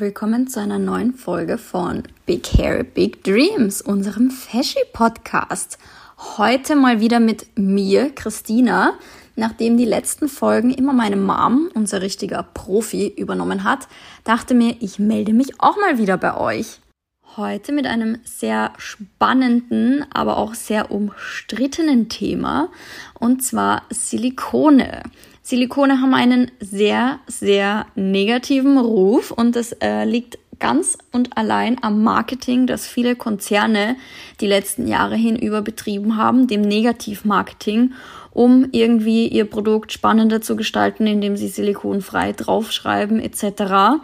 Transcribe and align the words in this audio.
willkommen 0.00 0.48
zu 0.48 0.60
einer 0.60 0.78
neuen 0.78 1.12
Folge 1.12 1.58
von 1.58 2.04
Big 2.24 2.46
Hair, 2.54 2.84
Big 2.84 3.22
Dreams, 3.22 3.82
unserem 3.82 4.30
Fashion-Podcast. 4.30 5.76
Heute 6.38 6.74
mal 6.74 7.00
wieder 7.00 7.20
mit 7.20 7.46
mir, 7.58 8.08
Christina. 8.08 8.94
Nachdem 9.36 9.76
die 9.76 9.84
letzten 9.84 10.28
Folgen 10.28 10.70
immer 10.72 10.94
meine 10.94 11.16
Mom, 11.16 11.70
unser 11.74 12.00
richtiger 12.00 12.42
Profi, 12.42 13.08
übernommen 13.08 13.62
hat, 13.62 13.88
dachte 14.24 14.54
mir, 14.54 14.74
ich 14.80 14.98
melde 14.98 15.34
mich 15.34 15.60
auch 15.60 15.76
mal 15.76 15.98
wieder 15.98 16.16
bei 16.16 16.34
euch. 16.34 16.80
Heute 17.36 17.70
mit 17.70 17.86
einem 17.86 18.18
sehr 18.24 18.72
spannenden, 18.78 20.06
aber 20.14 20.38
auch 20.38 20.54
sehr 20.54 20.90
umstrittenen 20.90 22.08
Thema, 22.08 22.70
und 23.18 23.44
zwar 23.44 23.82
Silikone. 23.90 25.02
Silikone 25.50 26.00
haben 26.00 26.14
einen 26.14 26.52
sehr, 26.60 27.18
sehr 27.26 27.86
negativen 27.96 28.78
Ruf 28.78 29.32
und 29.32 29.56
das 29.56 29.72
äh, 29.80 30.04
liegt 30.04 30.38
ganz 30.60 30.96
und 31.10 31.36
allein 31.36 31.82
am 31.82 32.04
Marketing, 32.04 32.68
das 32.68 32.86
viele 32.86 33.16
Konzerne 33.16 33.96
die 34.40 34.46
letzten 34.46 34.86
Jahre 34.86 35.16
hinüber 35.16 35.60
betrieben 35.60 36.16
haben, 36.16 36.46
dem 36.46 36.60
Negativmarketing, 36.60 37.94
um 38.30 38.68
irgendwie 38.70 39.26
ihr 39.26 39.44
Produkt 39.44 39.90
spannender 39.90 40.40
zu 40.40 40.54
gestalten, 40.54 41.08
indem 41.08 41.36
sie 41.36 41.48
silikonfrei 41.48 42.30
draufschreiben 42.30 43.18
etc. 43.18 43.98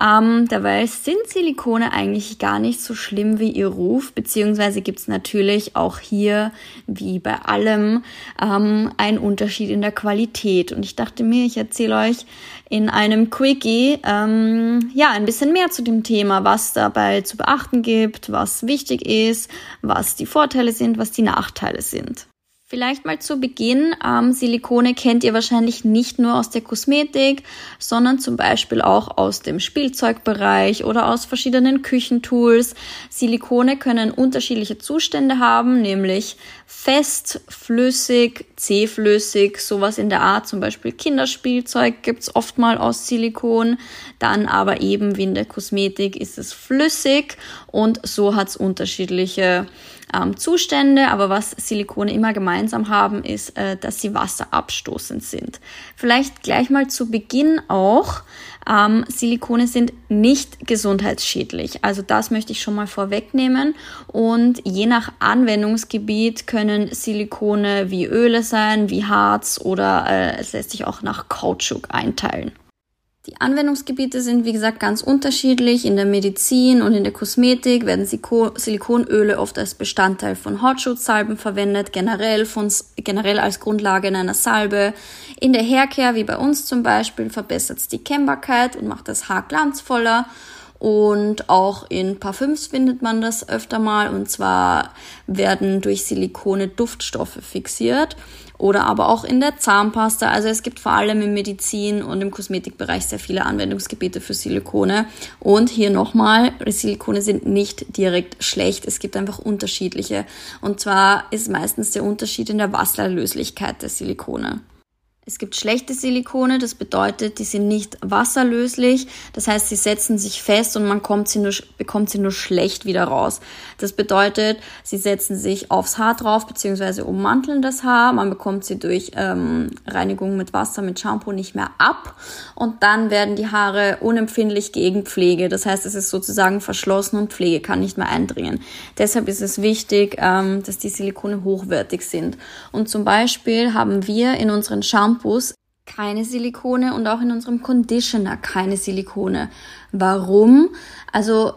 Ähm, 0.00 0.46
dabei 0.48 0.86
sind 0.86 1.26
Silikone 1.26 1.92
eigentlich 1.92 2.38
gar 2.38 2.58
nicht 2.58 2.80
so 2.80 2.94
schlimm 2.94 3.38
wie 3.38 3.50
ihr 3.50 3.68
Ruf, 3.68 4.12
beziehungsweise 4.12 4.80
gibt 4.80 4.98
es 4.98 5.08
natürlich 5.08 5.76
auch 5.76 5.98
hier, 5.98 6.52
wie 6.86 7.20
bei 7.20 7.36
allem, 7.36 8.02
ähm, 8.42 8.90
einen 8.96 9.18
Unterschied 9.18 9.70
in 9.70 9.80
der 9.80 9.92
Qualität. 9.92 10.72
Und 10.72 10.84
ich 10.84 10.96
dachte 10.96 11.22
mir, 11.22 11.46
ich 11.46 11.56
erzähle 11.56 11.96
euch 11.96 12.26
in 12.68 12.88
einem 12.88 13.30
Quickie 13.30 13.98
ähm, 14.04 14.90
ja 14.94 15.10
ein 15.10 15.26
bisschen 15.26 15.52
mehr 15.52 15.70
zu 15.70 15.82
dem 15.82 16.02
Thema, 16.02 16.44
was 16.44 16.72
dabei 16.72 17.20
zu 17.20 17.36
beachten 17.36 17.82
gibt, 17.82 18.32
was 18.32 18.66
wichtig 18.66 19.06
ist, 19.06 19.50
was 19.80 20.16
die 20.16 20.26
Vorteile 20.26 20.72
sind, 20.72 20.98
was 20.98 21.12
die 21.12 21.22
Nachteile 21.22 21.82
sind. 21.82 22.26
Vielleicht 22.66 23.04
mal 23.04 23.18
zu 23.18 23.38
Beginn. 23.40 23.94
Ähm, 24.02 24.32
Silikone 24.32 24.94
kennt 24.94 25.22
ihr 25.22 25.34
wahrscheinlich 25.34 25.84
nicht 25.84 26.18
nur 26.18 26.34
aus 26.36 26.48
der 26.48 26.62
Kosmetik, 26.62 27.42
sondern 27.78 28.20
zum 28.20 28.38
Beispiel 28.38 28.80
auch 28.80 29.18
aus 29.18 29.42
dem 29.42 29.60
Spielzeugbereich 29.60 30.86
oder 30.86 31.10
aus 31.10 31.26
verschiedenen 31.26 31.82
Küchentools. 31.82 32.74
Silikone 33.10 33.76
können 33.76 34.10
unterschiedliche 34.10 34.78
Zustände 34.78 35.40
haben, 35.40 35.82
nämlich 35.82 36.38
fest, 36.64 37.42
flüssig, 37.48 38.46
zähflüssig, 38.56 39.58
sowas 39.58 39.98
in 39.98 40.08
der 40.08 40.22
Art. 40.22 40.48
Zum 40.48 40.60
Beispiel 40.60 40.92
Kinderspielzeug 40.92 42.02
gibt's 42.02 42.34
oft 42.34 42.56
mal 42.56 42.78
aus 42.78 43.06
Silikon. 43.06 43.76
Dann 44.18 44.46
aber 44.46 44.80
eben 44.80 45.18
wie 45.18 45.24
in 45.24 45.34
der 45.34 45.44
Kosmetik 45.44 46.16
ist 46.16 46.38
es 46.38 46.54
flüssig 46.54 47.36
und 47.66 48.00
so 48.06 48.34
hat's 48.34 48.56
unterschiedliche 48.56 49.66
ähm, 50.14 50.36
Zustände, 50.36 51.08
aber 51.08 51.28
was 51.28 51.50
Silikone 51.52 52.12
immer 52.12 52.32
gemeinsam 52.54 52.88
haben, 52.88 53.24
ist, 53.24 53.56
äh, 53.56 53.76
dass 53.76 54.00
sie 54.00 54.14
wasserabstoßend 54.14 55.22
sind. 55.22 55.60
Vielleicht 55.96 56.42
gleich 56.42 56.70
mal 56.70 56.86
zu 56.88 57.10
Beginn 57.10 57.60
auch. 57.68 58.22
Ähm, 58.68 59.04
Silikone 59.08 59.66
sind 59.66 59.92
nicht 60.08 60.66
gesundheitsschädlich. 60.66 61.84
Also 61.84 62.02
das 62.02 62.30
möchte 62.30 62.52
ich 62.52 62.62
schon 62.62 62.74
mal 62.74 62.86
vorwegnehmen. 62.86 63.74
Und 64.06 64.62
je 64.64 64.86
nach 64.86 65.12
Anwendungsgebiet 65.18 66.46
können 66.46 66.94
Silikone 66.94 67.90
wie 67.90 68.06
Öle 68.06 68.42
sein, 68.42 68.88
wie 68.88 69.04
Harz 69.04 69.60
oder 69.62 70.06
äh, 70.08 70.38
es 70.38 70.52
lässt 70.52 70.70
sich 70.70 70.86
auch 70.86 71.02
nach 71.02 71.28
Kautschuk 71.28 71.88
einteilen. 71.90 72.52
Die 73.26 73.40
Anwendungsgebiete 73.40 74.20
sind, 74.20 74.44
wie 74.44 74.52
gesagt, 74.52 74.78
ganz 74.78 75.00
unterschiedlich. 75.00 75.86
In 75.86 75.96
der 75.96 76.04
Medizin 76.04 76.82
und 76.82 76.92
in 76.92 77.04
der 77.04 77.12
Kosmetik 77.14 77.86
werden 77.86 78.04
Silikonöle 78.04 79.38
oft 79.38 79.58
als 79.58 79.74
Bestandteil 79.74 80.36
von 80.36 80.60
Hautschutzsalben 80.60 81.38
verwendet, 81.38 81.94
generell, 81.94 82.44
von, 82.44 82.70
generell 82.96 83.38
als 83.38 83.60
Grundlage 83.60 84.08
in 84.08 84.16
einer 84.16 84.34
Salbe. 84.34 84.92
In 85.40 85.54
der 85.54 85.62
Haircare, 85.62 86.16
wie 86.16 86.24
bei 86.24 86.36
uns 86.36 86.66
zum 86.66 86.82
Beispiel, 86.82 87.30
verbessert 87.30 87.78
es 87.78 87.88
die 87.88 88.04
Kennbarkeit 88.04 88.76
und 88.76 88.88
macht 88.88 89.08
das 89.08 89.30
Haar 89.30 89.46
glanzvoller. 89.48 90.26
Und 90.84 91.48
auch 91.48 91.86
in 91.88 92.20
Parfüms 92.20 92.66
findet 92.66 93.00
man 93.00 93.22
das 93.22 93.48
öfter 93.48 93.78
mal. 93.78 94.14
Und 94.14 94.30
zwar 94.30 94.90
werden 95.26 95.80
durch 95.80 96.04
Silikone 96.04 96.68
Duftstoffe 96.68 97.38
fixiert 97.40 98.18
oder 98.58 98.84
aber 98.84 99.08
auch 99.08 99.24
in 99.24 99.40
der 99.40 99.56
Zahnpasta. 99.56 100.28
Also 100.28 100.48
es 100.48 100.62
gibt 100.62 100.78
vor 100.78 100.92
allem 100.92 101.22
im 101.22 101.32
Medizin 101.32 102.02
und 102.02 102.20
im 102.20 102.30
Kosmetikbereich 102.30 103.06
sehr 103.06 103.18
viele 103.18 103.46
Anwendungsgebiete 103.46 104.20
für 104.20 104.34
Silikone. 104.34 105.06
Und 105.40 105.70
hier 105.70 105.88
nochmal, 105.88 106.52
Silikone 106.66 107.22
sind 107.22 107.46
nicht 107.46 107.96
direkt 107.96 108.44
schlecht. 108.44 108.84
Es 108.84 108.98
gibt 108.98 109.16
einfach 109.16 109.38
unterschiedliche. 109.38 110.26
Und 110.60 110.80
zwar 110.80 111.24
ist 111.30 111.50
meistens 111.50 111.92
der 111.92 112.04
Unterschied 112.04 112.50
in 112.50 112.58
der 112.58 112.74
Wasserlöslichkeit 112.74 113.80
der 113.80 113.88
Silikone. 113.88 114.60
Es 115.26 115.38
gibt 115.38 115.56
schlechte 115.56 115.94
Silikone, 115.94 116.58
das 116.58 116.74
bedeutet, 116.74 117.38
die 117.38 117.44
sind 117.44 117.66
nicht 117.66 117.96
wasserlöslich. 118.02 119.06
Das 119.32 119.48
heißt, 119.48 119.70
sie 119.70 119.76
setzen 119.76 120.18
sich 120.18 120.42
fest 120.42 120.76
und 120.76 120.84
man 120.84 121.02
kommt 121.02 121.28
sie 121.28 121.38
nur, 121.38 121.52
bekommt 121.78 122.10
sie 122.10 122.18
nur 122.18 122.30
schlecht 122.30 122.84
wieder 122.84 123.04
raus. 123.04 123.40
Das 123.78 123.92
bedeutet, 123.92 124.58
sie 124.82 124.98
setzen 124.98 125.38
sich 125.38 125.70
aufs 125.70 125.96
Haar 125.96 126.14
drauf 126.14 126.46
bzw. 126.46 127.00
ummanteln 127.00 127.62
das 127.62 127.84
Haar. 127.84 128.12
Man 128.12 128.28
bekommt 128.28 128.66
sie 128.66 128.78
durch 128.78 129.12
ähm, 129.16 129.70
Reinigung 129.86 130.36
mit 130.36 130.52
Wasser, 130.52 130.82
mit 130.82 131.00
Shampoo 131.00 131.32
nicht 131.32 131.54
mehr 131.54 131.70
ab. 131.78 132.16
Und 132.54 132.82
dann 132.82 133.08
werden 133.08 133.34
die 133.34 133.46
Haare 133.46 133.96
unempfindlich 134.02 134.72
gegen 134.72 135.06
Pflege. 135.06 135.48
Das 135.48 135.64
heißt, 135.64 135.86
es 135.86 135.94
ist 135.94 136.10
sozusagen 136.10 136.60
verschlossen 136.60 137.18
und 137.18 137.32
Pflege 137.32 137.60
kann 137.60 137.80
nicht 137.80 137.96
mehr 137.96 138.10
eindringen. 138.10 138.60
Deshalb 138.98 139.28
ist 139.28 139.40
es 139.40 139.62
wichtig, 139.62 140.16
ähm, 140.18 140.62
dass 140.64 140.76
die 140.76 140.90
Silikone 140.90 141.44
hochwertig 141.44 142.02
sind. 142.02 142.36
Und 142.72 142.90
zum 142.90 143.06
Beispiel 143.06 143.72
haben 143.72 144.06
wir 144.06 144.34
in 144.34 144.50
unseren 144.50 144.82
Shampoo 144.82 145.13
Shampoos 145.14 145.54
keine 145.86 146.24
Silikone 146.24 146.94
und 146.94 147.06
auch 147.06 147.20
in 147.20 147.30
unserem 147.30 147.62
Conditioner 147.62 148.36
keine 148.36 148.76
Silikone. 148.76 149.50
Warum? 149.92 150.70
Also 151.12 151.52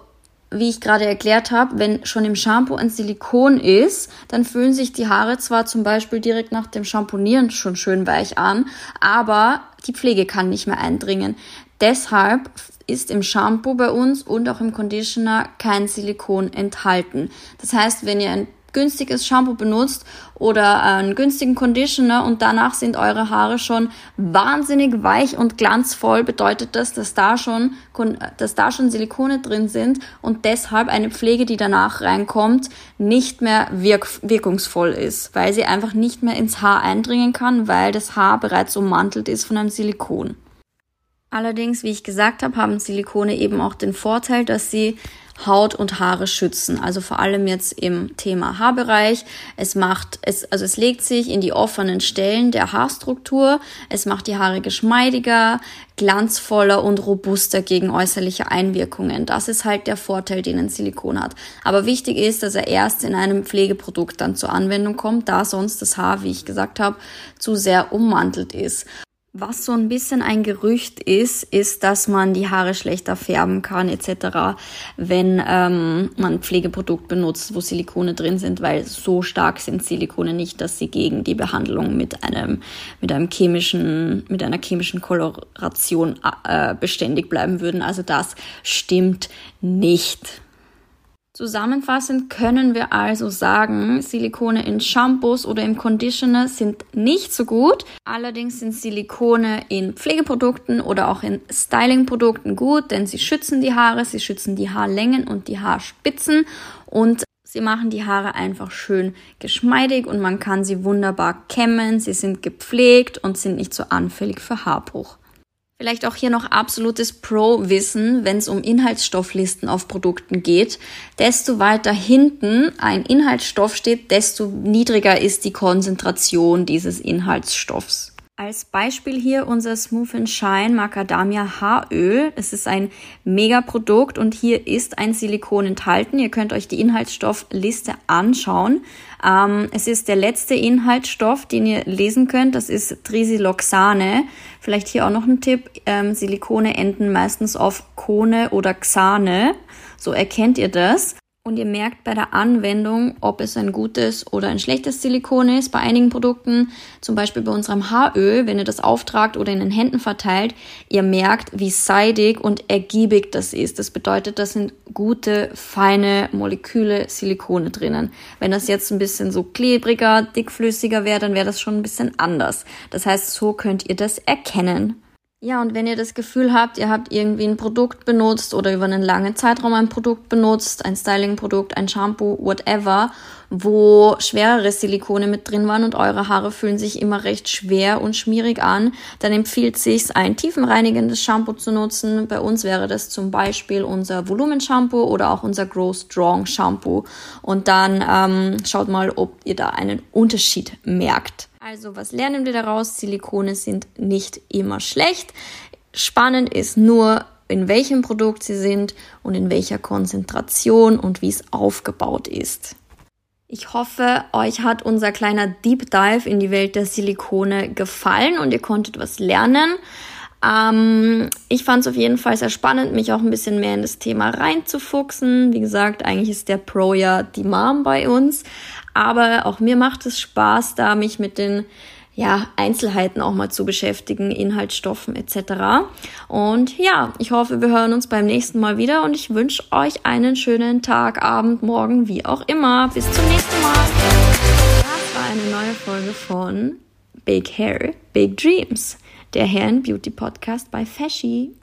wie 0.52 0.70
ich 0.70 0.80
gerade 0.80 1.06
erklärt 1.06 1.52
habe, 1.52 1.80
wenn 1.80 2.06
schon 2.06 2.24
im 2.24 2.36
Shampoo 2.36 2.76
ein 2.76 2.90
Silikon 2.90 3.60
ist, 3.60 4.12
dann 4.28 4.46
fühlen 4.46 4.74
sich 4.74 4.94
die 4.94 5.08
Haare 5.08 5.38
zwar 5.38 5.66
zum 5.66 5.84
Beispiel 5.84 6.20
direkt 6.20 6.52
nach 6.52 6.68
dem 6.68 6.84
Shampoonieren 6.84 7.52
schon 7.52 7.76
schön 7.76 8.06
weich 8.08 8.38
an, 8.38 8.66
aber 9.02 9.62
die 9.88 9.94
Pflege 9.94 10.26
kann 10.26 10.50
nicht 10.50 10.68
mehr 10.68 10.80
eindringen. 10.80 11.36
Deshalb 11.82 12.50
ist 12.86 13.12
im 13.12 13.24
Shampoo 13.24 13.76
bei 13.76 13.90
uns 13.90 14.24
und 14.24 14.48
auch 14.48 14.62
im 14.62 14.72
Conditioner 14.72 15.50
kein 15.58 15.88
Silikon 15.88 16.54
enthalten. 16.54 17.30
Das 17.60 17.74
heißt, 17.74 18.06
wenn 18.06 18.22
ihr 18.22 18.30
ein 18.30 18.48
günstiges 18.78 19.26
Shampoo 19.26 19.56
benutzt 19.56 20.06
oder 20.36 20.84
einen 20.84 21.16
günstigen 21.16 21.56
Conditioner 21.56 22.24
und 22.26 22.44
danach 22.44 22.76
sind 22.76 22.96
eure 22.96 23.32
Haare 23.32 23.58
schon 23.58 23.90
wahnsinnig 24.18 25.02
weich 25.02 25.36
und 25.36 25.58
glanzvoll, 25.58 26.24
bedeutet 26.24 26.76
das, 26.76 26.94
dass 26.94 27.16
da 27.16 27.40
schon, 27.40 27.72
dass 28.38 28.54
da 28.54 28.72
schon 28.72 28.92
Silikone 28.92 29.40
drin 29.40 29.68
sind 29.68 29.98
und 30.22 30.46
deshalb 30.46 30.90
eine 30.90 31.10
Pflege, 31.10 31.48
die 31.48 31.58
danach 31.58 32.02
reinkommt, 32.02 32.70
nicht 33.00 33.42
mehr 33.42 33.68
wirk 33.72 34.08
wirkungsvoll 34.22 34.90
ist, 34.90 35.34
weil 35.34 35.54
sie 35.54 35.66
einfach 35.66 35.96
nicht 35.96 36.22
mehr 36.22 36.36
ins 36.36 36.62
Haar 36.62 36.84
eindringen 36.84 37.34
kann, 37.34 37.68
weil 37.68 37.92
das 37.92 38.16
Haar 38.16 38.40
bereits 38.40 38.78
ummantelt 38.78 39.28
ist 39.28 39.46
von 39.46 39.58
einem 39.58 39.70
Silikon. 39.70 40.36
Allerdings, 41.30 41.84
wie 41.84 41.90
ich 41.90 42.04
gesagt 42.04 42.42
habe, 42.42 42.56
haben 42.56 42.80
Silikone 42.80 43.36
eben 43.36 43.60
auch 43.60 43.76
den 43.76 43.94
Vorteil, 43.94 44.46
dass 44.46 44.72
sie 44.72 44.98
Haut 45.46 45.76
und 45.76 46.00
Haare 46.00 46.26
schützen. 46.26 46.80
Also 46.80 47.02
vor 47.02 47.20
allem 47.20 47.46
jetzt 47.48 47.74
im 47.74 48.18
Thema 48.18 48.58
Haarbereich. 48.58 49.24
Es 49.56 49.76
macht, 49.76 50.20
es, 50.24 50.52
also 50.52 50.66
es 50.66 50.78
legt 50.78 51.04
sich 51.04 51.30
in 51.30 51.42
die 51.42 51.54
offenen 51.54 52.02
Stellen 52.02 52.52
der 52.52 52.72
Haarstruktur. 52.72 53.60
Es 53.90 54.06
macht 54.06 54.28
die 54.28 54.38
Haare 54.38 54.62
geschmeidiger, 54.62 55.60
glanzvoller 55.96 56.84
und 56.84 57.06
robuster 57.06 57.62
gegen 57.62 57.92
äußerliche 57.92 58.50
Einwirkungen. 58.50 59.26
Das 59.26 59.48
ist 59.48 59.64
halt 59.64 59.86
der 59.86 59.98
Vorteil, 59.98 60.42
den 60.42 60.58
ein 60.58 60.70
Silikon 60.70 61.22
hat. 61.22 61.36
Aber 61.64 61.86
wichtig 61.86 62.18
ist, 62.18 62.42
dass 62.42 62.56
er 62.56 62.68
erst 62.68 63.04
in 63.04 63.14
einem 63.14 63.46
Pflegeprodukt 63.46 64.20
dann 64.22 64.36
zur 64.36 64.52
Anwendung 64.52 64.96
kommt, 64.98 65.30
da 65.30 65.46
sonst 65.46 65.82
das 65.82 65.98
Haar, 65.98 66.24
wie 66.24 66.32
ich 66.32 66.46
gesagt 66.46 66.80
habe, 66.80 66.98
zu 67.38 67.56
sehr 67.56 67.94
ummantelt 67.94 68.54
ist. 68.54 68.88
Was 69.40 69.66
so 69.66 69.72
ein 69.72 69.88
bisschen 69.88 70.24
ein 70.24 70.42
Gerücht 70.42 71.00
ist, 71.00 71.44
ist, 71.44 71.84
dass 71.84 72.08
man 72.08 72.34
die 72.34 72.50
Haare 72.50 72.74
schlechter 72.74 73.16
färben 73.16 73.62
kann 73.62 73.88
etc., 73.88 74.58
wenn 74.98 75.40
ähm, 75.48 76.10
man 76.18 76.40
Pflegeprodukt 76.40 77.08
benutzt, 77.08 77.54
wo 77.54 77.62
Silikone 77.62 78.16
drin 78.16 78.40
sind, 78.40 78.62
weil 78.62 78.84
so 78.84 79.22
stark 79.22 79.60
sind 79.60 79.84
Silikone 79.84 80.34
nicht, 80.34 80.60
dass 80.60 80.80
sie 80.80 80.88
gegen 80.88 81.24
die 81.24 81.36
Behandlung 81.36 81.96
mit 81.96 82.24
einem 82.24 82.62
mit 83.00 83.12
einem 83.12 83.30
chemischen 83.30 84.26
mit 84.28 84.42
einer 84.42 84.60
chemischen 84.60 85.02
Koloration 85.02 86.20
äh, 86.44 86.74
beständig 86.74 87.30
bleiben 87.30 87.62
würden. 87.62 87.84
Also 87.84 88.02
das 88.02 88.36
stimmt 88.64 89.30
nicht. 89.62 90.42
Zusammenfassend 91.38 92.32
können 92.32 92.74
wir 92.74 92.94
also 92.94 93.30
sagen, 93.30 94.02
Silikone 94.02 94.66
in 94.66 94.80
Shampoos 94.80 95.46
oder 95.46 95.62
im 95.62 95.78
Conditioner 95.78 96.48
sind 96.48 96.84
nicht 96.96 97.32
so 97.32 97.46
gut. 97.46 97.86
Allerdings 98.06 98.60
sind 98.60 98.74
Silikone 98.74 99.64
in 99.70 99.94
Pflegeprodukten 99.94 100.82
oder 100.82 101.10
auch 101.10 101.22
in 101.22 101.42
Stylingprodukten 101.52 102.56
gut, 102.56 102.90
denn 102.90 103.06
sie 103.06 103.20
schützen 103.20 103.62
die 103.62 103.76
Haare, 103.76 104.04
sie 104.04 104.20
schützen 104.20 104.56
die 104.56 104.72
Haarlängen 104.72 105.28
und 105.28 105.48
die 105.48 105.60
Haarspitzen 105.60 106.48
und 106.88 107.24
sie 107.44 107.62
machen 107.62 107.92
die 107.92 108.04
Haare 108.04 108.34
einfach 108.34 108.72
schön 108.72 109.14
geschmeidig 109.38 110.08
und 110.08 110.20
man 110.20 110.40
kann 110.40 110.64
sie 110.64 110.84
wunderbar 110.84 111.44
kämmen. 111.50 112.00
Sie 112.00 112.14
sind 112.14 112.42
gepflegt 112.42 113.20
und 113.20 113.38
sind 113.38 113.58
nicht 113.58 113.76
so 113.76 113.84
anfällig 113.90 114.42
für 114.42 114.66
Haarbruch. 114.66 115.20
Vielleicht 115.80 116.08
auch 116.08 116.16
hier 116.16 116.32
noch 116.32 116.46
absolutes 116.46 117.14
Pro-Wissen, 117.14 118.26
wenn 118.26 118.38
es 118.38 118.48
um 118.48 118.64
Inhaltsstofflisten 118.64 119.70
auf 119.70 119.88
Produkten 119.88 120.42
geht. 120.42 120.80
Desto 121.20 121.60
weiter 121.60 121.94
hinten 121.94 122.72
ein 122.80 123.06
Inhaltsstoff 123.06 123.76
steht, 123.76 124.10
desto 124.10 124.48
niedriger 124.48 125.22
ist 125.22 125.46
die 125.46 125.54
Konzentration 125.54 126.66
dieses 126.66 127.00
Inhaltsstoffs. 127.00 128.17
Als 128.40 128.66
Beispiel 128.66 129.20
hier 129.20 129.48
unser 129.48 129.76
Smooth 129.76 130.30
Shine 130.30 130.70
Macadamia 130.70 131.60
Haaröl. 131.60 132.32
Es 132.36 132.54
ist 132.54 132.68
ein 132.68 132.92
Mega-Produkt 133.24 134.20
und 134.20 134.36
hier 134.36 134.68
ist 134.68 135.00
ein 135.00 135.16
Silikon 135.16 135.66
enthalten. 135.66 136.20
Ihr 136.20 136.30
könnt 136.30 136.54
euch 136.54 136.68
die 136.68 136.80
Inhaltsstoffliste 136.80 137.96
anschauen. 138.06 138.82
Ähm, 139.26 139.70
es 139.72 139.88
ist 139.88 140.08
der 140.08 140.18
letzte 140.18 140.54
Inhaltsstoff, 140.54 141.48
den 141.48 141.66
ihr 141.66 141.84
lesen 141.86 142.28
könnt. 142.28 142.54
Das 142.54 142.70
ist 142.70 143.04
Trisiloxane. 143.04 144.26
Vielleicht 144.62 144.88
hier 144.88 145.08
auch 145.08 145.12
noch 145.12 145.26
ein 145.26 145.42
Tipp. 145.42 145.72
Ähm, 145.88 146.14
Silikone 146.14 146.78
enden 146.78 147.12
meistens 147.12 147.56
auf 147.56 147.96
Kone 147.96 148.52
oder 148.52 148.76
Xane. 148.76 149.56
So 149.98 150.12
erkennt 150.12 150.60
ihr 150.60 150.70
das 150.70 151.16
und 151.48 151.58
ihr 151.58 151.66
merkt 151.66 152.04
bei 152.04 152.14
der 152.14 152.34
Anwendung, 152.34 153.16
ob 153.22 153.40
es 153.40 153.56
ein 153.56 153.72
gutes 153.72 154.32
oder 154.32 154.50
ein 154.50 154.60
schlechtes 154.60 155.02
Silikon 155.02 155.50
ist. 155.50 155.70
Bei 155.70 155.80
einigen 155.80 156.10
Produkten, 156.10 156.72
zum 157.00 157.16
Beispiel 157.16 157.42
bei 157.42 157.52
unserem 157.52 157.90
Haaröl, 157.90 158.46
wenn 158.46 158.60
ihr 158.60 158.66
das 158.66 158.82
auftragt 158.82 159.38
oder 159.38 159.54
in 159.54 159.60
den 159.60 159.72
Händen 159.72 160.00
verteilt, 160.00 160.54
ihr 160.90 161.04
merkt, 161.04 161.58
wie 161.58 161.70
seidig 161.70 162.42
und 162.42 162.70
ergiebig 162.70 163.32
das 163.32 163.54
ist. 163.54 163.80
Das 163.80 163.92
bedeutet, 163.92 164.40
da 164.40 164.46
sind 164.46 164.74
gute, 164.94 165.50
feine 165.54 166.30
Moleküle 166.34 167.10
Silikone 167.10 167.70
drinnen. 167.70 168.12
Wenn 168.40 168.52
das 168.52 168.68
jetzt 168.68 168.92
ein 168.92 169.00
bisschen 169.00 169.32
so 169.32 169.44
klebriger, 169.44 170.24
dickflüssiger 170.24 171.06
wäre, 171.06 171.20
dann 171.20 171.34
wäre 171.34 171.46
das 171.46 171.62
schon 171.62 171.78
ein 171.78 171.82
bisschen 171.82 172.12
anders. 172.20 172.66
Das 172.90 173.06
heißt, 173.06 173.32
so 173.32 173.54
könnt 173.54 173.90
ihr 173.90 173.96
das 173.96 174.18
erkennen. 174.18 175.02
Ja, 175.40 175.62
und 175.62 175.76
wenn 175.76 175.86
ihr 175.86 175.96
das 175.96 176.16
Gefühl 176.16 176.52
habt, 176.52 176.80
ihr 176.80 176.90
habt 176.90 177.14
irgendwie 177.14 177.44
ein 177.44 177.58
Produkt 177.58 178.06
benutzt 178.06 178.56
oder 178.56 178.74
über 178.74 178.86
einen 178.86 179.04
langen 179.04 179.36
Zeitraum 179.36 179.72
ein 179.76 179.88
Produkt 179.88 180.30
benutzt, 180.30 180.84
ein 180.84 180.96
Styling-Produkt, 180.96 181.78
ein 181.78 181.88
Shampoo, 181.88 182.40
whatever, 182.42 183.12
wo 183.52 184.16
schwerere 184.18 184.72
Silikone 184.72 185.28
mit 185.28 185.48
drin 185.48 185.68
waren 185.68 185.84
und 185.84 185.94
eure 185.94 186.28
Haare 186.28 186.50
fühlen 186.50 186.80
sich 186.80 187.00
immer 187.04 187.24
recht 187.24 187.50
schwer 187.50 188.02
und 188.02 188.16
schmierig 188.16 188.64
an, 188.64 188.94
dann 189.20 189.32
empfiehlt 189.32 189.78
sich 189.78 190.16
ein 190.16 190.38
tiefenreinigendes 190.38 191.22
Shampoo 191.22 191.54
zu 191.54 191.72
nutzen. 191.72 192.28
Bei 192.28 192.40
uns 192.40 192.64
wäre 192.64 192.88
das 192.88 193.12
zum 193.12 193.30
Beispiel 193.30 193.84
unser 193.84 194.28
Volumen-Shampoo 194.28 195.04
oder 195.04 195.30
auch 195.30 195.44
unser 195.44 195.68
Grow 195.68 195.96
Strong 195.96 196.48
Shampoo. 196.48 197.04
Und 197.44 197.68
dann 197.68 198.04
ähm, 198.10 198.58
schaut 198.66 198.88
mal, 198.88 199.12
ob 199.12 199.36
ihr 199.44 199.56
da 199.56 199.70
einen 199.70 200.02
Unterschied 200.12 200.80
merkt. 200.84 201.48
Also 201.70 201.98
was 201.98 202.14
lernen 202.14 202.46
wir 202.46 202.54
daraus? 202.54 202.96
Silikone 202.96 203.54
sind 203.54 203.88
nicht 203.98 204.40
immer 204.48 204.80
schlecht. 204.80 205.34
Spannend 205.94 206.54
ist 206.54 206.78
nur, 206.78 207.26
in 207.50 207.68
welchem 207.68 208.04
Produkt 208.04 208.42
sie 208.44 208.56
sind 208.56 208.96
und 209.22 209.36
in 209.36 209.50
welcher 209.52 209.78
Konzentration 209.78 210.98
und 210.98 211.22
wie 211.22 211.28
es 211.28 211.44
aufgebaut 211.52 212.30
ist. 212.30 212.78
Ich 213.50 213.74
hoffe, 213.74 214.24
euch 214.32 214.62
hat 214.62 214.84
unser 214.84 215.12
kleiner 215.12 215.48
Deep 215.48 215.92
Dive 215.92 216.30
in 216.30 216.40
die 216.40 216.52
Welt 216.52 216.78
der 216.78 216.86
Silikone 216.86 217.74
gefallen 217.74 218.40
und 218.40 218.54
ihr 218.54 218.62
konntet 218.62 218.98
was 218.98 219.20
lernen. 219.20 219.76
Ähm, 220.48 221.30
ich 221.50 221.64
fand 221.64 221.82
es 221.82 221.88
auf 221.88 221.96
jeden 221.96 222.18
Fall 222.18 222.38
sehr 222.38 222.50
spannend, 222.50 222.94
mich 222.94 223.12
auch 223.12 223.20
ein 223.20 223.30
bisschen 223.30 223.60
mehr 223.60 223.74
in 223.74 223.82
das 223.82 224.00
Thema 224.00 224.30
reinzufuchsen. 224.30 225.54
Wie 225.54 225.60
gesagt, 225.60 226.06
eigentlich 226.06 226.30
ist 226.30 226.48
der 226.48 226.58
Pro 226.58 226.94
ja 226.94 227.24
die 227.24 227.44
Mom 227.44 227.84
bei 227.84 228.08
uns. 228.08 228.44
Aber 228.94 229.46
auch 229.46 229.60
mir 229.60 229.76
macht 229.76 230.06
es 230.06 230.20
Spaß, 230.20 230.76
da 230.76 230.96
mich 230.96 231.20
mit 231.20 231.38
den 231.38 231.66
ja, 232.18 232.48
Einzelheiten 232.56 233.22
auch 233.22 233.34
mal 233.34 233.50
zu 233.50 233.64
beschäftigen, 233.64 234.32
Inhaltsstoffen 234.32 235.16
etc. 235.16 235.86
Und 236.28 236.76
ja, 236.80 237.14
ich 237.20 237.30
hoffe, 237.30 237.62
wir 237.62 237.68
hören 237.68 237.94
uns 237.94 238.08
beim 238.08 238.26
nächsten 238.26 238.60
Mal 238.60 238.80
wieder 238.80 239.04
und 239.04 239.16
ich 239.16 239.30
wünsche 239.36 239.64
euch 239.70 240.04
einen 240.04 240.36
schönen 240.36 240.82
Tag, 240.82 241.22
Abend, 241.22 241.62
Morgen, 241.62 242.08
wie 242.08 242.26
auch 242.26 242.42
immer. 242.48 242.88
Bis 242.88 243.06
zum 243.12 243.24
nächsten 243.28 243.62
Mal. 243.62 243.74
Das 243.74 245.16
war 245.16 245.30
eine 245.30 245.52
neue 245.52 245.76
Folge 245.76 246.12
von 246.12 246.78
Big 247.24 247.56
Hair, 247.56 247.94
Big 248.14 248.36
Dreams, 248.38 248.98
der 249.34 249.46
and 249.62 249.84
Beauty 249.84 250.10
Podcast 250.10 250.72
bei 250.72 250.86
Fashy. 250.86 251.57